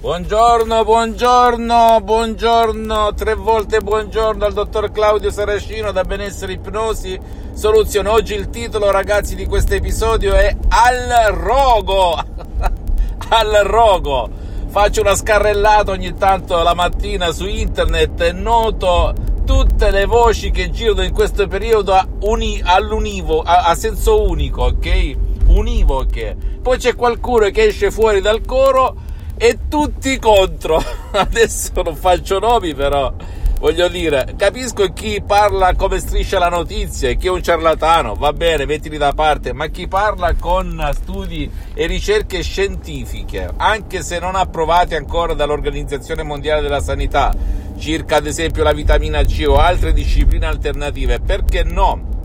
Buongiorno, 0.00 0.84
buongiorno, 0.84 2.00
buongiorno, 2.00 3.14
tre 3.14 3.34
volte 3.34 3.80
buongiorno 3.80 4.44
al 4.44 4.52
dottor 4.52 4.92
Claudio 4.92 5.32
Saracino 5.32 5.90
da 5.90 6.04
Benessere 6.04 6.52
Ipnosi 6.52 7.18
Soluzione. 7.52 8.08
Oggi 8.08 8.34
il 8.34 8.48
titolo, 8.48 8.92
ragazzi, 8.92 9.34
di 9.34 9.44
questo 9.44 9.74
episodio 9.74 10.34
è 10.34 10.56
Al 10.68 11.34
rogo. 11.34 12.14
Al 13.28 13.60
rogo. 13.64 14.30
Faccio 14.68 15.00
una 15.00 15.16
scarrellata 15.16 15.90
ogni 15.90 16.14
tanto 16.14 16.62
la 16.62 16.74
mattina 16.74 17.32
su 17.32 17.48
internet 17.48 18.20
e 18.20 18.30
noto 18.30 19.12
tutte 19.44 19.90
le 19.90 20.04
voci 20.04 20.52
che 20.52 20.70
girano 20.70 21.02
in 21.02 21.12
questo 21.12 21.48
periodo 21.48 21.92
a 21.94 22.06
uni, 22.20 22.60
all'univo, 22.62 23.42
a, 23.42 23.64
a 23.64 23.74
senso 23.74 24.22
unico, 24.22 24.62
ok? 24.62 25.16
Univoche. 25.46 26.36
Poi 26.62 26.78
c'è 26.78 26.94
qualcuno 26.94 27.50
che 27.50 27.64
esce 27.64 27.90
fuori 27.90 28.20
dal 28.20 28.42
coro 28.46 29.06
e 29.38 29.58
tutti 29.68 30.18
contro. 30.18 30.82
Adesso 31.12 31.82
non 31.82 31.96
faccio 31.96 32.38
nomi, 32.38 32.74
però 32.74 33.14
voglio 33.60 33.88
dire, 33.88 34.34
capisco 34.36 34.92
chi 34.92 35.22
parla 35.24 35.74
come 35.74 35.98
striscia 35.98 36.38
la 36.38 36.48
notizia 36.48 37.08
e 37.08 37.16
chi 37.16 37.26
è 37.26 37.30
un 37.30 37.42
ciarlatano, 37.42 38.14
va 38.14 38.32
bene, 38.32 38.66
mettili 38.66 38.98
da 38.98 39.12
parte, 39.12 39.52
ma 39.52 39.66
chi 39.66 39.88
parla 39.88 40.34
con 40.34 40.88
studi 40.92 41.50
e 41.74 41.86
ricerche 41.86 42.42
scientifiche, 42.42 43.50
anche 43.56 44.02
se 44.02 44.18
non 44.18 44.36
approvate 44.36 44.96
ancora 44.96 45.34
dall'Organizzazione 45.34 46.22
Mondiale 46.22 46.62
della 46.62 46.80
Sanità, 46.80 47.34
circa 47.78 48.16
ad 48.16 48.26
esempio 48.26 48.62
la 48.62 48.72
vitamina 48.72 49.22
C 49.22 49.44
o 49.46 49.56
altre 49.56 49.92
discipline 49.92 50.46
alternative, 50.46 51.20
perché 51.20 51.64
no? 51.64 52.16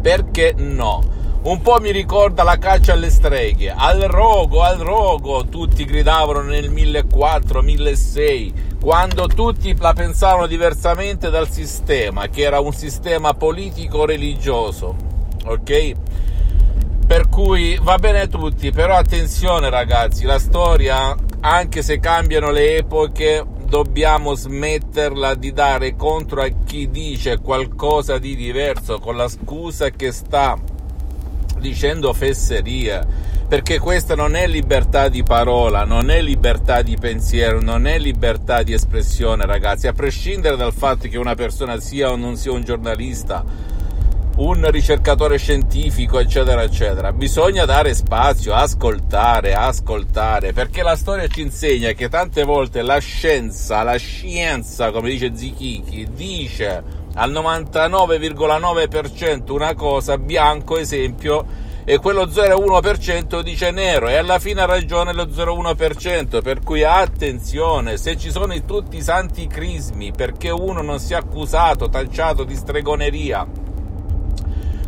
Perché 0.00 0.54
no? 0.56 1.20
Un 1.44 1.60
po' 1.60 1.80
mi 1.80 1.90
ricorda 1.90 2.44
la 2.44 2.56
caccia 2.56 2.92
alle 2.92 3.10
streghe, 3.10 3.74
al 3.76 4.02
rogo, 4.02 4.62
al 4.62 4.78
rogo, 4.78 5.44
tutti 5.48 5.84
gridavano 5.84 6.42
nel 6.42 6.70
1400-1600, 6.70 8.78
quando 8.80 9.26
tutti 9.26 9.76
la 9.76 9.92
pensavano 9.92 10.46
diversamente 10.46 11.30
dal 11.30 11.50
sistema, 11.50 12.28
che 12.28 12.42
era 12.42 12.60
un 12.60 12.72
sistema 12.72 13.34
politico-religioso, 13.34 14.94
ok? 15.44 15.92
Per 17.08 17.28
cui 17.28 17.76
va 17.82 17.98
bene 17.98 18.28
tutti, 18.28 18.70
però 18.70 18.94
attenzione 18.94 19.68
ragazzi, 19.68 20.24
la 20.24 20.38
storia, 20.38 21.12
anche 21.40 21.82
se 21.82 21.98
cambiano 21.98 22.52
le 22.52 22.76
epoche, 22.76 23.44
dobbiamo 23.66 24.34
smetterla 24.34 25.34
di 25.34 25.52
dare 25.52 25.96
contro 25.96 26.42
a 26.42 26.50
chi 26.64 26.88
dice 26.88 27.40
qualcosa 27.40 28.18
di 28.18 28.36
diverso 28.36 29.00
con 29.00 29.16
la 29.16 29.26
scusa 29.26 29.90
che 29.90 30.12
sta 30.12 30.56
dicendo 31.62 32.12
fesserie, 32.12 33.00
perché 33.48 33.78
questa 33.78 34.14
non 34.14 34.34
è 34.34 34.46
libertà 34.46 35.08
di 35.08 35.22
parola, 35.22 35.84
non 35.84 36.10
è 36.10 36.20
libertà 36.20 36.82
di 36.82 36.96
pensiero, 36.98 37.62
non 37.62 37.86
è 37.86 37.98
libertà 37.98 38.62
di 38.62 38.74
espressione, 38.74 39.46
ragazzi, 39.46 39.86
a 39.86 39.94
prescindere 39.94 40.56
dal 40.56 40.74
fatto 40.74 41.08
che 41.08 41.16
una 41.16 41.34
persona 41.34 41.80
sia 41.80 42.10
o 42.10 42.16
non 42.16 42.36
sia 42.36 42.52
un 42.52 42.64
giornalista, 42.64 43.44
un 44.36 44.70
ricercatore 44.70 45.38
scientifico, 45.38 46.18
eccetera, 46.18 46.62
eccetera. 46.62 47.12
Bisogna 47.12 47.64
dare 47.64 47.94
spazio, 47.94 48.54
ascoltare, 48.54 49.54
ascoltare, 49.54 50.52
perché 50.52 50.82
la 50.82 50.96
storia 50.96 51.26
ci 51.28 51.42
insegna 51.42 51.92
che 51.92 52.08
tante 52.08 52.42
volte 52.44 52.82
la 52.82 52.98
scienza, 52.98 53.82
la 53.82 53.96
scienza, 53.96 54.90
come 54.90 55.10
dice 55.10 55.32
Zichichi, 55.34 56.08
dice 56.14 57.01
al 57.14 57.30
99,9% 57.30 59.52
una 59.52 59.74
cosa, 59.74 60.18
bianco 60.18 60.78
esempio, 60.78 61.70
e 61.84 61.98
quello 61.98 62.26
0,1% 62.26 63.40
dice 63.40 63.72
nero 63.72 64.08
e 64.08 64.14
alla 64.14 64.38
fine 64.38 64.60
ha 64.60 64.66
ragione 64.66 65.12
lo 65.12 65.24
0,1%, 65.24 66.40
per 66.40 66.60
cui 66.60 66.84
attenzione, 66.84 67.96
se 67.96 68.16
ci 68.16 68.30
sono 68.30 68.54
tutti 68.64 68.98
i 68.98 69.02
santi 69.02 69.48
crismi 69.48 70.12
perché 70.12 70.50
uno 70.50 70.80
non 70.80 71.00
sia 71.00 71.18
accusato, 71.18 71.88
tacciato 71.88 72.44
di 72.44 72.54
stregoneria, 72.54 73.44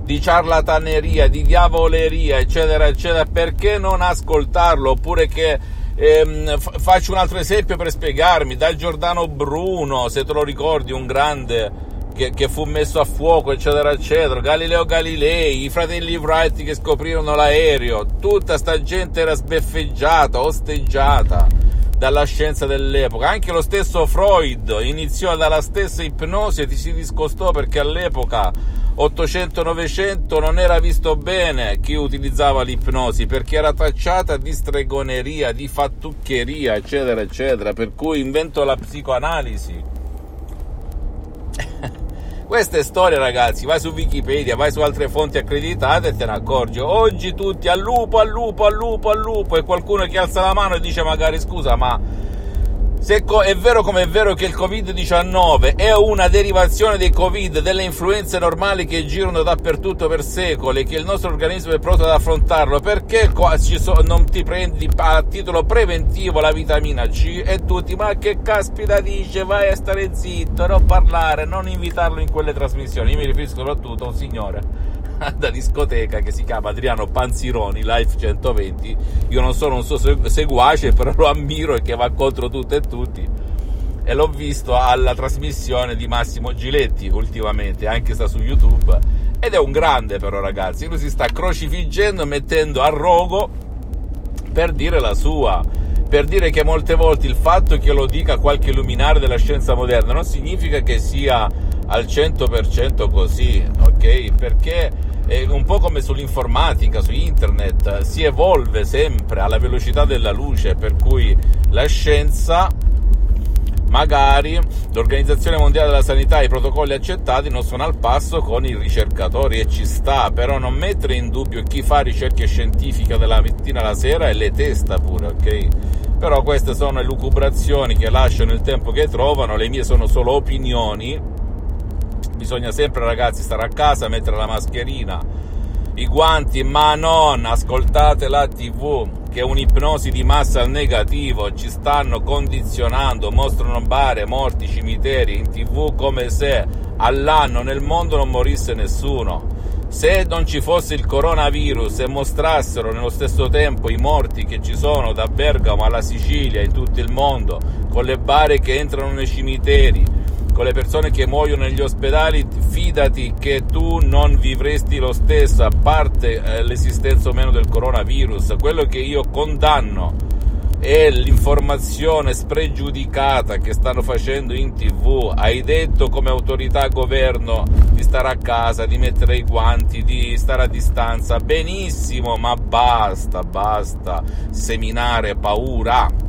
di 0.03 0.21
ciarlataneria, 0.21 1.29
di 1.29 1.43
diavoleria, 1.43 2.39
eccetera, 2.39 2.87
eccetera, 2.87 3.25
perché 3.25 3.79
non 3.79 4.01
ascoltarlo? 4.01 4.91
Oppure 4.91 5.27
che 5.27 5.59
ehm, 5.97 6.59
faccio 6.59 7.11
un 7.11 7.19
altro 7.19 7.39
esempio 7.39 7.77
per 7.77 7.91
spiegarmi, 7.91 8.55
da 8.55 8.77
Giordano 8.77 9.27
Bruno, 9.27 10.09
se 10.09 10.25
te 10.25 10.33
lo 10.33 10.45
ricordi, 10.45 10.93
un 10.93 11.07
grande 11.07 11.84
che, 12.15 12.31
che, 12.31 12.49
fu 12.49 12.65
messo 12.65 13.01
a 13.01 13.05
fuoco, 13.05 13.53
eccetera, 13.53 13.91
eccetera. 13.91 14.41
Galileo 14.41 14.85
Galilei, 14.85 15.65
i 15.65 15.69
fratelli 15.69 16.17
Wright 16.17 16.63
che 16.63 16.75
scoprirono 16.75 17.35
l'aereo, 17.35 18.07
tutta 18.21 18.57
sta 18.57 18.81
gente 18.81 19.21
era 19.21 19.35
sbeffeggiata, 19.35 20.41
osteggiata 20.41 21.47
dalla 21.99 22.25
scienza 22.25 22.67
dell'epoca. 22.67 23.29
Anche 23.29 23.53
lo 23.53 23.63
stesso 23.63 24.07
Freud 24.07 24.79
iniziò 24.83 25.37
dalla 25.37 25.61
stessa 25.61 26.03
ipnosi 26.03 26.63
e 26.63 26.71
si 26.71 26.93
discostò 26.93 27.51
perché 27.51 27.81
all'epoca 27.81 28.53
800-900 28.97 30.39
non 30.39 30.59
era 30.59 30.79
visto 30.79 31.17
bene 31.17 31.81
chi 31.81 31.95
utilizzava 31.95 32.63
l'ipnosi 32.63 33.27
perché 33.27 33.57
era 33.57 33.73
tacciata 33.73 34.37
di 34.37 34.53
stregoneria, 34.53 35.53
di 35.53 35.67
fattuccheria, 35.67 36.75
eccetera, 36.75 37.21
eccetera. 37.21 37.73
Per 37.73 37.95
cui 37.95 38.21
invento 38.21 38.63
la 38.65 38.77
psicoanalisi 38.77 39.83
questa 42.47 42.79
è 42.79 42.83
storia, 42.83 43.19
ragazzi. 43.19 43.67
Vai 43.67 43.81
su 43.81 43.89
Wikipedia, 43.89 44.57
vai 44.57 44.71
su 44.71 44.81
altre 44.81 45.09
fonti 45.09 45.39
accreditate 45.39 46.09
e 46.09 46.17
te 46.17 46.27
ne 46.27 46.33
accorgi. 46.33 46.79
Oggi 46.79 47.35
tutti 47.35 47.69
al 47.69 47.81
lupo, 47.81 48.19
al 48.19 48.29
lupo, 48.29 48.67
al 48.67 48.75
lupo, 48.75 49.11
al 49.11 49.19
lupo. 49.19 49.57
E 49.57 49.63
qualcuno 49.63 50.05
che 50.07 50.19
alza 50.19 50.43
la 50.43 50.55
mano 50.55 50.75
e 50.75 50.81
dice 50.81 51.03
magari 51.03 51.41
scusa, 51.41 51.77
ma 51.77 51.99
se 53.05 53.23
è 53.23 53.55
vero 53.55 53.83
come 53.83 54.01
è 54.01 54.09
vero 54.09 54.33
che 54.33 54.47
il 54.47 54.55
Covid-19 54.57 55.77
è 55.77 55.93
una 55.93 56.29
derivazione 56.29 56.97
dei 56.97 57.11
Covid, 57.11 57.61
delle 57.61 57.83
influenze 57.83 58.39
normali 58.39 58.87
che 58.87 59.05
girano 59.05 59.43
dappertutto 59.43 60.09
per 60.09 60.23
secoli, 60.23 60.87
che 60.87 60.97
il 60.97 61.05
nostro 61.05 61.29
organismo 61.29 61.73
è 61.73 61.79
pronto 61.79 62.05
ad 62.05 62.09
affrontarlo, 62.09 62.81
perché 62.81 63.31
so, 63.59 64.01
non 64.03 64.25
ti 64.25 64.43
prendi 64.43 64.89
a 64.97 65.23
titolo 65.23 65.65
preventivo 65.65 66.41
la 66.41 66.51
vitamina 66.51 67.07
C 67.07 67.43
e 67.45 67.67
tutti, 67.67 67.95
ma 67.95 68.15
che 68.15 68.41
caspita 68.41 69.01
dice, 69.01 69.45
vai 69.45 69.69
a 69.69 69.77
stare 69.77 70.15
zitto, 70.15 70.67
non 70.67 70.87
parlare, 70.87 71.45
non 71.45 71.69
invitarlo 71.69 72.21
in 72.21 72.31
quelle 72.31 72.55
trasmissioni. 72.55 73.11
Io 73.11 73.19
mi 73.19 73.27
riferisco 73.27 73.57
soprattutto 73.57 74.05
a 74.05 74.09
un 74.09 74.15
signore 74.15 74.94
da 75.37 75.51
discoteca 75.51 76.21
che 76.21 76.33
si 76.33 76.45
chiama 76.45 76.71
Adriano 76.71 77.07
Panzironi, 77.07 77.83
Life 77.85 78.17
120. 78.19 78.97
Io 79.29 79.41
non 79.41 79.55
sono 79.55 79.77
un 79.77 79.85
suo 79.85 79.99
seguace, 80.29 80.93
però 80.93 81.13
lo 81.17 81.29
ammiro 81.29 81.75
e 81.75 81.83
che 81.83 81.95
va 81.95 82.11
contro 82.11 82.49
tutto 82.49 82.75
e 82.75 82.81
tutti. 82.81 83.29
E 84.07 84.15
l'ho 84.15 84.29
visto 84.29 84.77
alla 84.77 85.15
trasmissione 85.15 85.97
di 85.97 86.07
Massimo 86.07 86.55
Giletti 86.55 87.09
ultimamente, 87.09 87.87
anche 87.87 88.15
sta 88.15 88.27
su 88.27 88.39
YouTube. 88.39 88.99
Ed 89.41 89.55
è 89.55 89.59
un 89.59 89.73
grande 89.73 90.19
però 90.19 90.41
ragazzi, 90.41 90.87
lui 90.87 90.99
si 90.99 91.11
sta 91.11 91.27
crocifiggendo 91.27 92.25
mettendo 92.25 92.83
a 92.83 92.89
rogo 92.89 93.49
per 94.53 94.73
dire 94.73 95.01
la 95.01 95.15
sua 95.15 95.63
per 96.09 96.27
dire 96.27 96.51
che 96.51 96.63
molte 96.63 96.95
volte 96.95 97.27
il 97.27 97.35
fatto 97.35 97.77
che 97.77 97.93
lo 97.93 98.07
dica 98.07 98.39
qualche 98.39 98.73
luminare 98.73 99.19
della 99.19 99.37
scienza 99.37 99.75
moderna 99.75 100.13
non 100.13 100.25
significa 100.25 100.79
che 100.79 101.01
sia 101.01 101.51
al 101.87 102.05
100% 102.05 103.11
così, 103.11 103.65
ok? 103.81 104.33
Perché 104.33 104.91
è 105.27 105.45
un 105.47 105.65
po' 105.65 105.79
come 105.79 106.03
sull'informatica, 106.03 107.01
su 107.01 107.13
internet, 107.13 108.01
si 108.01 108.23
evolve 108.23 108.85
sempre 108.85 109.41
alla 109.41 109.59
velocità 109.59 110.05
della 110.05 110.33
luce, 110.33 110.75
per 110.75 110.97
cui 110.97 111.37
la 111.71 111.87
scienza 111.87 112.69
magari 113.89 114.59
l'Organizzazione 114.93 115.57
Mondiale 115.57 115.89
della 115.91 116.03
Sanità 116.03 116.41
e 116.41 116.47
i 116.47 116.49
protocolli 116.49 116.95
accettati 116.95 117.49
non 117.49 117.63
sono 117.63 117.85
al 117.85 117.97
passo 117.97 118.41
con 118.41 118.65
i 118.65 118.77
ricercatori 118.77 119.61
e 119.61 119.69
ci 119.69 119.87
sta, 119.87 120.31
però 120.33 120.59
non 120.59 120.75
mettere 120.75 121.15
in 121.15 121.31
dubbio 121.31 121.63
chi 121.63 121.83
fa 121.83 122.01
ricerche 122.01 122.47
scientifiche 122.47 123.17
dalla 123.17 123.41
mattina 123.41 123.81
alla 123.81 123.95
sera 123.95 124.29
e 124.29 124.33
le 124.33 124.51
testa 124.51 124.99
pure, 124.99 125.29
ok? 125.29 125.69
Però 126.19 126.43
queste 126.43 126.75
sono 126.75 127.01
elucubrazioni 127.01 127.97
che 127.97 128.11
lasciano 128.11 128.53
il 128.53 128.63
tempo 128.63 128.91
che 128.91 129.09
trovano, 129.09 129.57
le 129.57 129.69
mie 129.69 129.85
sono 129.85 130.07
solo 130.07 130.33
opinioni 130.33 131.21
bisogna 132.37 132.71
sempre 132.71 133.05
ragazzi 133.05 133.43
stare 133.43 133.65
a 133.65 133.69
casa, 133.69 134.09
mettere 134.09 134.37
la 134.37 134.47
mascherina, 134.47 135.21
i 135.95 136.07
guanti, 136.07 136.63
ma 136.63 136.95
non 136.95 137.45
ascoltate 137.45 138.29
la 138.29 138.49
tv, 138.49 139.09
che 139.31 139.43
un'ipnosi 139.43 140.11
di 140.11 140.23
massa 140.23 140.61
al 140.61 140.71
negativo 140.71 141.53
ci 141.55 141.69
stanno 141.69 142.23
condizionando, 142.23 143.31
mostrano 143.31 143.81
bare, 143.81 144.27
morti, 144.27 144.69
cimiteri 144.69 145.37
in 145.39 145.51
tv 145.51 145.95
come 145.95 146.31
se 146.31 146.67
all'anno 146.97 147.63
nel 147.63 147.81
mondo 147.81 148.17
non 148.17 148.29
morisse 148.29 148.75
nessuno. 148.75 149.53
Se 149.89 150.25
non 150.29 150.45
ci 150.45 150.61
fosse 150.61 150.95
il 150.95 151.07
coronavirus 151.07 152.01
e 152.01 152.09
mostrassero 152.09 152.93
nello 152.93 153.11
stesso 153.11 153.49
tempo 153.49 153.91
i 153.91 153.97
morti 153.97 154.45
che 154.45 154.61
ci 154.61 154.77
sono 154.77 155.13
da 155.13 155.27
Bergamo 155.27 155.85
alla 155.85 156.03
Sicilia 156.03 156.63
in 156.63 156.73
tutto 156.73 156.99
il 156.99 157.13
mondo, 157.13 157.61
con 157.91 158.05
le 158.05 158.19
bare 158.19 158.59
che 158.59 158.77
entrano 158.77 159.13
nei 159.13 159.29
cimiteri, 159.29 160.05
con 160.55 160.65
le 160.65 160.73
persone 160.73 161.11
che 161.11 161.27
muoiono 161.27 161.65
negli 161.65 161.81
ospedali, 161.81 162.47
fidati 162.69 163.35
che 163.39 163.65
tu 163.67 163.99
non 163.99 164.39
vivresti 164.39 164.99
lo 164.99 165.13
stesso, 165.13 165.65
a 165.65 165.71
parte 165.71 166.41
eh, 166.41 166.63
l'esistenza 166.63 167.29
o 167.29 167.33
meno 167.33 167.51
del 167.51 167.69
coronavirus. 167.69 168.55
Quello 168.59 168.85
che 168.85 168.99
io 168.99 169.25
condanno 169.31 170.33
e 170.85 171.11
l'informazione 171.11 172.35
spregiudicata 172.35 173.57
che 173.57 173.73
stanno 173.73 174.03
facendo 174.03 174.53
in 174.53 174.75
tv. 174.75 175.33
Hai 175.35 175.63
detto 175.63 176.09
come 176.09 176.29
autorità 176.29 176.89
governo 176.89 177.65
di 177.91 178.03
stare 178.03 178.29
a 178.29 178.37
casa, 178.37 178.85
di 178.85 178.99
mettere 178.99 179.37
i 179.37 179.45
guanti, 179.45 180.05
di 180.05 180.37
stare 180.37 180.65
a 180.65 180.69
distanza. 180.69 181.39
Benissimo, 181.39 182.37
ma 182.37 182.55
basta, 182.55 183.43
basta 183.43 184.23
seminare 184.51 185.35
paura. 185.37 186.24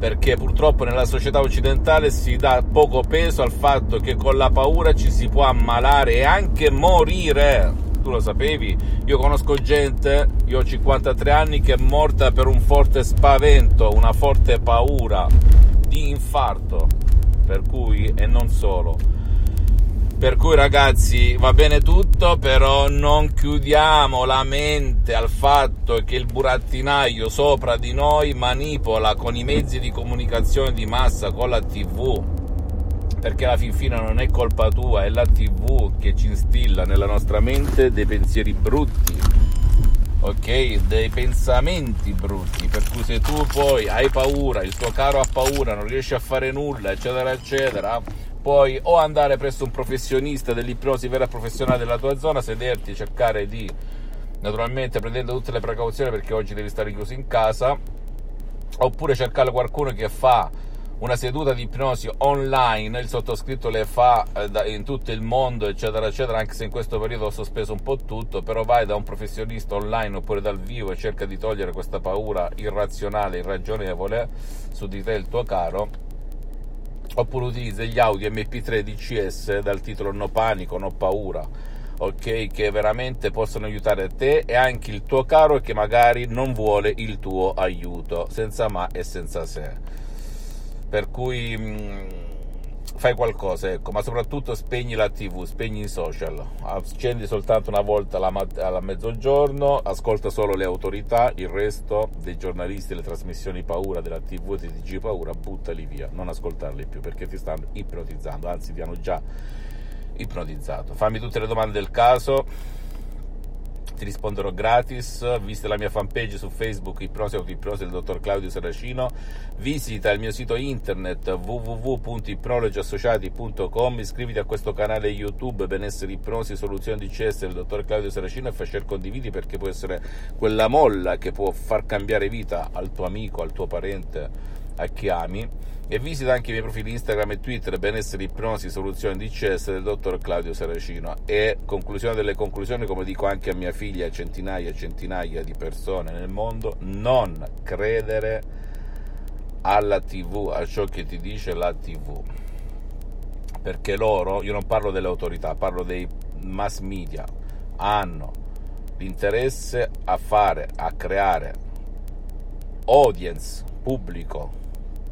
Perché 0.00 0.34
purtroppo 0.34 0.84
nella 0.84 1.04
società 1.04 1.40
occidentale 1.40 2.10
si 2.10 2.36
dà 2.36 2.64
poco 2.68 3.02
peso 3.06 3.42
al 3.42 3.52
fatto 3.52 3.98
che 3.98 4.16
con 4.16 4.36
la 4.38 4.48
paura 4.48 4.94
ci 4.94 5.10
si 5.10 5.28
può 5.28 5.44
ammalare 5.44 6.14
e 6.14 6.24
anche 6.24 6.70
morire 6.70 7.88
tu 8.02 8.10
lo 8.10 8.20
sapevi? 8.20 8.76
Io 9.04 9.18
conosco 9.18 9.54
gente, 9.56 10.26
io 10.46 10.58
ho 10.58 10.64
53 10.64 11.30
anni, 11.30 11.60
che 11.60 11.74
è 11.74 11.76
morta 11.76 12.32
per 12.32 12.46
un 12.46 12.60
forte 12.60 13.04
spavento, 13.04 13.90
una 13.94 14.14
forte 14.14 14.58
paura 14.58 15.26
di 15.86 16.08
infarto, 16.08 16.88
per 17.44 17.60
cui, 17.68 18.12
e 18.16 18.26
non 18.26 18.48
solo. 18.48 19.19
Per 20.20 20.36
cui 20.36 20.54
ragazzi 20.54 21.34
va 21.38 21.54
bene 21.54 21.80
tutto, 21.80 22.36
però 22.36 22.90
non 22.90 23.32
chiudiamo 23.32 24.26
la 24.26 24.44
mente 24.44 25.14
al 25.14 25.30
fatto 25.30 26.02
che 26.04 26.16
il 26.16 26.26
burattinaio 26.26 27.30
sopra 27.30 27.78
di 27.78 27.94
noi 27.94 28.34
manipola 28.34 29.14
con 29.14 29.34
i 29.34 29.44
mezzi 29.44 29.80
di 29.80 29.90
comunicazione 29.90 30.74
di 30.74 30.84
massa, 30.84 31.32
con 31.32 31.48
la 31.48 31.62
TV, 31.62 32.22
perché 33.18 33.46
alla 33.46 33.56
fin 33.56 33.72
fine 33.72 33.96
non 33.96 34.20
è 34.20 34.28
colpa 34.28 34.68
tua, 34.68 35.04
è 35.04 35.08
la 35.08 35.24
TV 35.24 35.98
che 35.98 36.14
ci 36.14 36.26
instilla 36.26 36.84
nella 36.84 37.06
nostra 37.06 37.40
mente 37.40 37.90
dei 37.90 38.04
pensieri 38.04 38.52
brutti, 38.52 39.16
ok? 40.20 40.80
Dei 40.86 41.08
pensamenti 41.08 42.12
brutti, 42.12 42.66
per 42.66 42.82
cui 42.90 43.02
se 43.04 43.20
tu 43.20 43.46
poi 43.46 43.88
hai 43.88 44.10
paura, 44.10 44.62
il 44.62 44.76
tuo 44.76 44.90
caro 44.90 45.18
ha 45.18 45.26
paura, 45.32 45.74
non 45.74 45.86
riesci 45.86 46.12
a 46.12 46.18
fare 46.18 46.52
nulla, 46.52 46.90
eccetera, 46.90 47.32
eccetera, 47.32 48.02
puoi 48.40 48.78
o 48.82 48.96
andare 48.96 49.36
presso 49.36 49.64
un 49.64 49.70
professionista 49.70 50.52
dell'ipnosi 50.52 51.08
vera 51.08 51.26
professionale 51.26 51.78
della 51.78 51.98
tua 51.98 52.16
zona, 52.16 52.40
sederti, 52.40 52.94
cercare 52.94 53.46
di, 53.46 53.68
naturalmente 54.40 55.00
prendendo 55.00 55.32
tutte 55.32 55.52
le 55.52 55.60
precauzioni 55.60 56.10
perché 56.10 56.32
oggi 56.32 56.54
devi 56.54 56.68
stare 56.68 56.92
chiuso 56.92 57.12
in 57.12 57.26
casa, 57.26 57.78
oppure 58.78 59.14
cercare 59.14 59.50
qualcuno 59.50 59.90
che 59.92 60.08
fa 60.08 60.50
una 61.00 61.16
seduta 61.16 61.54
di 61.54 61.62
ipnosi 61.62 62.10
online, 62.18 63.00
il 63.00 63.08
sottoscritto 63.08 63.70
le 63.70 63.86
fa 63.86 64.26
eh, 64.34 64.70
in 64.70 64.84
tutto 64.84 65.10
il 65.12 65.22
mondo, 65.22 65.66
eccetera, 65.66 66.06
eccetera, 66.06 66.38
anche 66.38 66.52
se 66.52 66.64
in 66.64 66.70
questo 66.70 66.98
periodo 66.98 67.26
ho 67.26 67.30
sospeso 67.30 67.72
un 67.72 67.80
po' 67.80 67.96
tutto, 67.96 68.42
però 68.42 68.64
vai 68.64 68.84
da 68.84 68.96
un 68.96 69.02
professionista 69.02 69.76
online 69.76 70.18
oppure 70.18 70.42
dal 70.42 70.58
vivo 70.58 70.92
e 70.92 70.96
cerca 70.96 71.24
di 71.24 71.38
togliere 71.38 71.72
questa 71.72 72.00
paura 72.00 72.50
irrazionale, 72.56 73.38
irragionevole 73.38 74.28
su 74.72 74.86
di 74.88 75.02
te 75.02 75.14
e 75.14 75.16
il 75.16 75.28
tuo 75.28 75.42
caro, 75.42 75.88
oppure 77.14 77.46
utilizza 77.46 77.84
gli 77.84 77.98
audio 77.98 78.28
MP3 78.30 78.80
DCS 78.80 79.58
dal 79.60 79.80
titolo 79.80 80.12
No 80.12 80.28
panico, 80.28 80.78
no 80.78 80.90
paura, 80.90 81.46
ok? 81.98 82.46
Che 82.46 82.70
veramente 82.70 83.30
possono 83.30 83.66
aiutare 83.66 84.08
te 84.08 84.44
e 84.46 84.54
anche 84.54 84.90
il 84.90 85.02
tuo 85.04 85.24
caro 85.24 85.60
che 85.60 85.74
magari 85.74 86.26
non 86.26 86.52
vuole 86.52 86.92
il 86.96 87.18
tuo 87.18 87.52
aiuto, 87.52 88.28
senza 88.30 88.68
ma 88.68 88.88
e 88.92 89.02
senza 89.04 89.46
se 89.46 89.98
per 90.90 91.08
cui 91.08 91.56
mm, 91.56 92.08
fai 92.96 93.14
qualcosa, 93.14 93.70
ecco, 93.70 93.92
ma 93.92 94.02
soprattutto 94.02 94.54
spegni 94.54 94.94
la 94.94 95.08
tv, 95.08 95.44
spegni 95.44 95.80
i 95.80 95.88
social, 95.88 96.44
accendi 96.62 97.26
soltanto 97.26 97.70
una 97.70 97.80
volta 97.80 98.18
alla, 98.18 98.46
alla 98.56 98.80
mezzogiorno, 98.80 99.76
ascolta 99.78 100.28
solo 100.28 100.54
le 100.54 100.64
autorità, 100.64 101.32
il 101.36 101.48
resto 101.48 102.10
dei 102.18 102.36
giornalisti, 102.36 102.94
le 102.94 103.02
trasmissioni 103.02 103.62
paura 103.62 104.00
della 104.00 104.20
tv 104.20 104.56
di 104.56 104.68
TG 104.68 105.00
paura, 105.00 105.32
buttali 105.32 105.86
via, 105.86 106.08
non 106.12 106.28
ascoltarli 106.28 106.86
più 106.86 107.00
perché 107.00 107.26
ti 107.26 107.38
stanno 107.38 107.68
ipnotizzando, 107.72 108.48
anzi 108.48 108.72
ti 108.72 108.80
hanno 108.80 108.98
già 109.00 109.20
ipnotizzato. 110.16 110.94
Fammi 110.94 111.18
tutte 111.18 111.38
le 111.38 111.46
domande 111.46 111.72
del 111.72 111.90
caso 111.90 112.44
ti 114.00 114.06
risponderò 114.06 114.50
gratis. 114.50 115.38
Visita 115.40 115.68
la 115.68 115.76
mia 115.76 115.90
fanpage 115.90 116.38
su 116.38 116.48
Facebook, 116.48 117.02
Ipnosi 117.02 117.36
Autoipnosi 117.36 117.82
del 117.82 117.92
dottor 117.92 118.20
Claudio 118.20 118.48
Saracino. 118.48 119.10
Visita 119.58 120.10
il 120.10 120.18
mio 120.18 120.32
sito 120.32 120.56
internet 120.56 121.28
www.ipnologiassociati.com. 121.28 123.98
Iscriviti 123.98 124.38
a 124.38 124.44
questo 124.44 124.72
canale 124.72 125.08
YouTube 125.08 125.66
Benessere 125.66 126.12
Ipnosi 126.12 126.56
Soluzioni 126.56 126.98
di 126.98 127.08
CS 127.08 127.40
del 127.40 127.52
dottor 127.52 127.84
Claudio 127.84 128.08
Saracino 128.08 128.48
e 128.48 128.52
fai 128.52 128.66
share 128.66 128.86
condividi 128.86 129.30
perché 129.30 129.58
può 129.58 129.68
essere 129.68 130.00
quella 130.38 130.68
molla 130.68 131.18
che 131.18 131.32
può 131.32 131.50
far 131.50 131.84
cambiare 131.84 132.30
vita 132.30 132.70
al 132.72 132.92
tuo 132.92 133.04
amico, 133.04 133.42
al 133.42 133.52
tuo 133.52 133.66
parente, 133.66 134.30
a 134.80 134.86
chi 134.86 135.08
ami 135.08 135.48
e 135.92 135.98
visita 135.98 136.32
anche 136.32 136.50
i 136.50 136.52
miei 136.52 136.62
profili 136.62 136.92
Instagram 136.92 137.32
e 137.32 137.40
Twitter 137.40 137.78
benessere 137.78 138.22
ipnosi 138.22 138.70
soluzioni 138.70 139.16
DCS 139.16 139.72
del 139.72 139.82
dottor 139.82 140.18
Claudio 140.18 140.52
Saracino. 140.52 141.16
E 141.26 141.58
conclusione 141.64 142.14
delle 142.14 142.34
conclusioni 142.34 142.86
come 142.86 143.04
dico 143.04 143.26
anche 143.26 143.50
a 143.50 143.54
mia 143.54 143.72
figlia 143.72 144.06
e 144.06 144.12
centinaia 144.12 144.70
e 144.70 144.74
centinaia 144.74 145.42
di 145.42 145.52
persone 145.58 146.12
nel 146.12 146.28
mondo 146.28 146.76
non 146.78 147.44
credere 147.64 148.42
alla 149.62 150.00
tv 150.00 150.52
a 150.54 150.64
ciò 150.64 150.84
che 150.84 151.04
ti 151.04 151.18
dice 151.18 151.54
la 151.54 151.74
tv 151.74 152.22
perché 153.60 153.96
loro 153.96 154.42
io 154.42 154.52
non 154.52 154.64
parlo 154.64 154.90
delle 154.90 155.08
autorità 155.08 155.54
parlo 155.54 155.82
dei 155.82 156.08
mass 156.42 156.78
media 156.78 157.26
hanno 157.76 158.32
l'interesse 158.96 159.90
a 160.04 160.16
fare 160.16 160.68
a 160.76 160.92
creare 160.92 161.52
audience 162.86 163.64
pubblico 163.82 164.60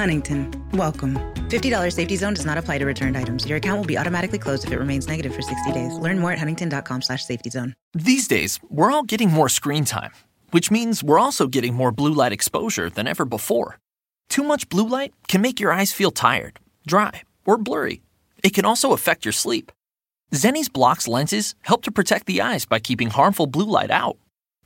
Huntington, 0.00 0.50
welcome. 0.72 1.18
$50 1.50 1.92
safety 1.92 2.16
zone 2.16 2.32
does 2.32 2.46
not 2.46 2.56
apply 2.56 2.78
to 2.78 2.86
returned 2.86 3.18
items. 3.18 3.46
Your 3.46 3.58
account 3.58 3.80
will 3.80 3.86
be 3.86 3.98
automatically 3.98 4.38
closed 4.38 4.64
if 4.64 4.72
it 4.72 4.78
remains 4.78 5.06
negative 5.06 5.34
for 5.34 5.42
60 5.42 5.72
days. 5.72 5.92
Learn 5.92 6.18
more 6.18 6.32
at 6.32 6.38
huntington.com 6.38 7.02
slash 7.02 7.22
safety 7.22 7.50
zone. 7.50 7.74
These 7.92 8.26
days, 8.26 8.58
we're 8.70 8.90
all 8.90 9.02
getting 9.02 9.30
more 9.30 9.50
screen 9.50 9.84
time, 9.84 10.12
which 10.52 10.70
means 10.70 11.04
we're 11.04 11.18
also 11.18 11.48
getting 11.48 11.74
more 11.74 11.92
blue 11.92 12.14
light 12.14 12.32
exposure 12.32 12.88
than 12.88 13.06
ever 13.06 13.26
before. 13.26 13.78
Too 14.30 14.42
much 14.42 14.70
blue 14.70 14.88
light 14.88 15.12
can 15.28 15.42
make 15.42 15.60
your 15.60 15.70
eyes 15.70 15.92
feel 15.92 16.10
tired, 16.10 16.60
dry, 16.86 17.20
or 17.44 17.58
blurry. 17.58 18.00
It 18.42 18.54
can 18.54 18.64
also 18.64 18.94
affect 18.94 19.26
your 19.26 19.32
sleep. 19.32 19.70
Zenni's 20.32 20.70
Blocks 20.70 21.08
lenses 21.08 21.54
help 21.60 21.82
to 21.82 21.92
protect 21.92 22.24
the 22.24 22.40
eyes 22.40 22.64
by 22.64 22.78
keeping 22.78 23.10
harmful 23.10 23.46
blue 23.46 23.68
light 23.68 23.90
out. 23.90 24.16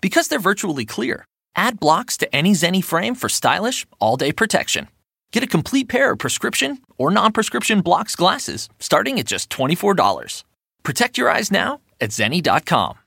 Because 0.01 0.29
they're 0.29 0.39
virtually 0.39 0.85
clear, 0.85 1.25
add 1.57 1.81
blocks 1.81 2.17
to 2.19 2.33
any 2.33 2.53
Zenni 2.53 2.85
frame 2.85 3.17
for 3.17 3.29
stylish, 3.29 3.85
all 3.99 4.17
day 4.17 4.31
protection. 4.31 4.87
Get 5.35 5.43
a 5.43 5.49
complete 5.49 5.89
pair 5.89 6.13
of 6.13 6.21
prescription 6.21 6.79
or 6.97 7.11
non 7.11 7.33
prescription 7.33 7.81
blocks 7.81 8.15
glasses 8.15 8.69
starting 8.79 9.19
at 9.19 9.27
just 9.27 9.51
$24. 9.51 10.45
Protect 10.85 11.19
your 11.19 11.29
eyes 11.29 11.51
now 11.51 11.81
at 12.01 12.11
zenni.com. 12.11 13.04